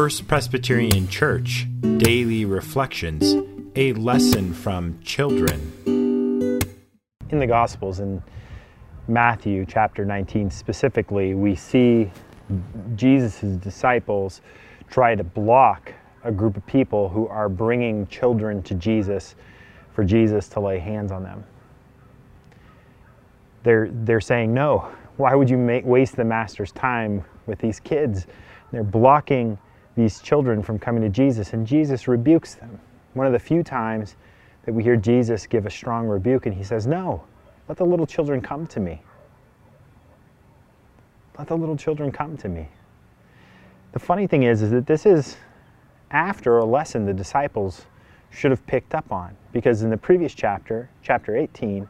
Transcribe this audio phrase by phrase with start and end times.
[0.00, 3.34] First Presbyterian Church Daily Reflections
[3.74, 6.60] A Lesson from Children.
[7.30, 8.22] In the Gospels, in
[9.08, 12.12] Matthew chapter 19 specifically, we see
[12.94, 14.40] Jesus' disciples
[14.88, 19.34] try to block a group of people who are bringing children to Jesus
[19.94, 21.42] for Jesus to lay hands on them.
[23.64, 28.28] They're, they're saying, No, why would you make, waste the master's time with these kids?
[28.70, 29.58] They're blocking
[29.98, 32.80] these children from coming to Jesus, and Jesus rebukes them.
[33.14, 34.14] One of the few times
[34.64, 37.24] that we hear Jesus give a strong rebuke, and he says, No,
[37.68, 39.02] let the little children come to me.
[41.36, 42.68] Let the little children come to me.
[43.92, 45.36] The funny thing is, is that this is
[46.12, 47.86] after a lesson the disciples
[48.30, 49.36] should have picked up on.
[49.52, 51.88] Because in the previous chapter, chapter 18,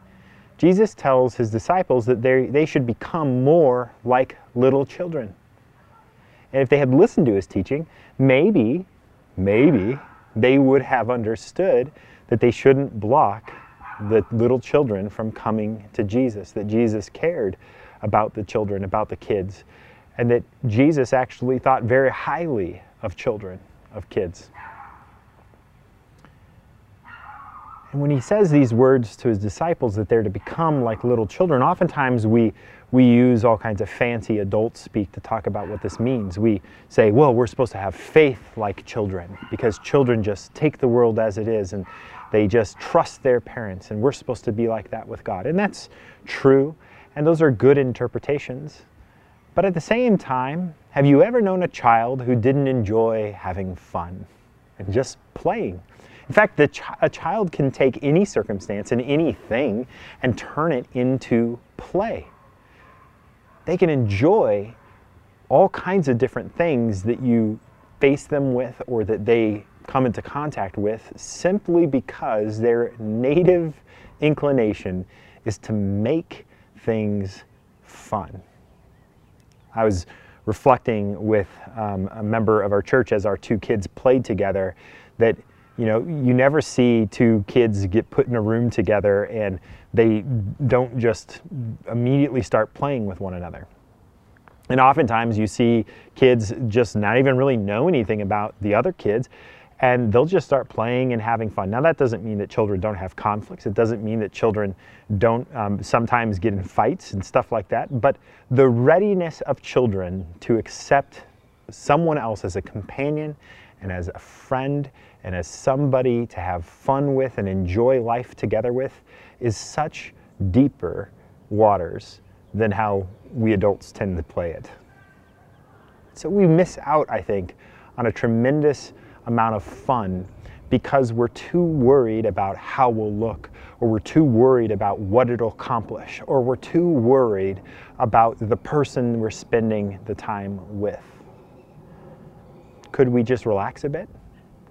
[0.57, 5.35] Jesus tells his disciples that they, they should become more like little children.
[6.53, 7.85] And if they had listened to his teaching,
[8.17, 8.85] maybe,
[9.37, 9.99] maybe
[10.35, 11.91] they would have understood
[12.27, 13.51] that they shouldn't block
[14.09, 17.57] the little children from coming to Jesus, that Jesus cared
[18.01, 19.63] about the children, about the kids,
[20.17, 23.59] and that Jesus actually thought very highly of children,
[23.93, 24.49] of kids.
[27.91, 31.25] And when he says these words to his disciples that they're to become like little
[31.25, 32.53] children, oftentimes we,
[32.91, 36.37] we use all kinds of fancy adult speak to talk about what this means.
[36.37, 40.87] We say, well, we're supposed to have faith like children because children just take the
[40.87, 41.85] world as it is and
[42.31, 45.47] they just trust their parents, and we're supposed to be like that with God.
[45.47, 45.89] And that's
[46.25, 46.75] true,
[47.15, 48.83] and those are good interpretations.
[49.55, 53.75] But at the same time, have you ever known a child who didn't enjoy having
[53.75, 54.27] fun
[54.79, 55.81] and just playing?
[56.27, 59.87] In fact, ch- a child can take any circumstance and anything
[60.21, 62.27] and turn it into play.
[63.65, 64.73] They can enjoy
[65.49, 67.59] all kinds of different things that you
[67.99, 73.73] face them with or that they come into contact with simply because their native
[74.21, 75.05] inclination
[75.45, 76.45] is to make
[76.85, 77.43] things
[77.83, 78.41] fun.
[79.75, 80.05] I was
[80.49, 84.75] reflecting with um, a member of our church as our two kids played together
[85.19, 85.37] that
[85.77, 89.59] you know, you never see two kids get put in a room together and
[89.93, 90.25] they
[90.65, 91.41] don't just
[91.89, 93.67] immediately start playing with one another.
[94.69, 99.29] And oftentimes you see kids just not even really know anything about the other kids
[99.81, 101.69] and they'll just start playing and having fun.
[101.69, 103.65] Now, that doesn't mean that children don't have conflicts.
[103.65, 104.75] It doesn't mean that children
[105.17, 108.01] don't um, sometimes get in fights and stuff like that.
[108.01, 108.17] But
[108.51, 111.23] the readiness of children to accept
[111.69, 113.35] someone else as a companion
[113.81, 114.89] and as a friend
[115.23, 119.01] and as somebody to have fun with and enjoy life together with
[119.39, 120.13] is such
[120.51, 121.09] deeper
[121.49, 122.19] waters
[122.53, 124.69] than how we adults tend to play it.
[126.13, 127.55] So we miss out, I think,
[127.97, 128.93] on a tremendous
[129.25, 130.27] amount of fun
[130.69, 133.49] because we're too worried about how we'll look,
[133.79, 137.61] or we're too worried about what it'll accomplish, or we're too worried
[137.97, 141.03] about the person we're spending the time with.
[142.91, 144.09] Could we just relax a bit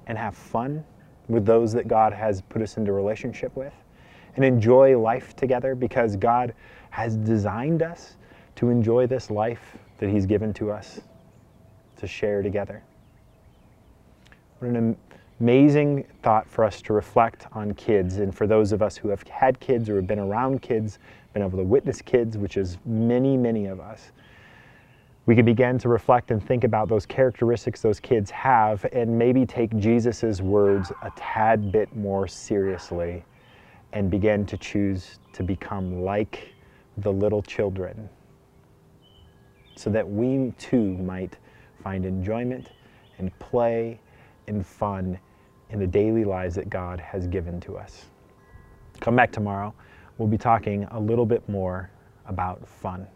[0.07, 0.85] and have fun
[1.29, 3.75] with those that God has put us into relationship with
[4.37, 6.55] and enjoy life together because God
[6.91, 8.17] has designed us
[8.57, 11.01] to enjoy this life that He's given to us
[11.97, 12.83] to share together?
[14.59, 14.97] What an
[15.41, 18.19] amazing thought for us to reflect on kids.
[18.19, 20.99] And for those of us who have had kids or have been around kids,
[21.33, 24.13] been able to witness kids, which is many, many of us
[25.29, 29.45] we can begin to reflect and think about those characteristics those kids have and maybe
[29.45, 33.23] take Jesus' words a tad bit more seriously
[33.93, 36.55] and begin to choose to become like
[36.97, 38.09] the little children
[39.77, 41.37] so that we too might
[41.83, 42.71] find enjoyment
[43.19, 44.01] and play
[44.49, 45.19] and fun
[45.71, 48.07] in the daily lives that God has given to us.
[49.01, 49.75] Come back tomorrow.
[50.17, 51.91] We'll be talking a little bit more
[52.27, 53.07] about fun.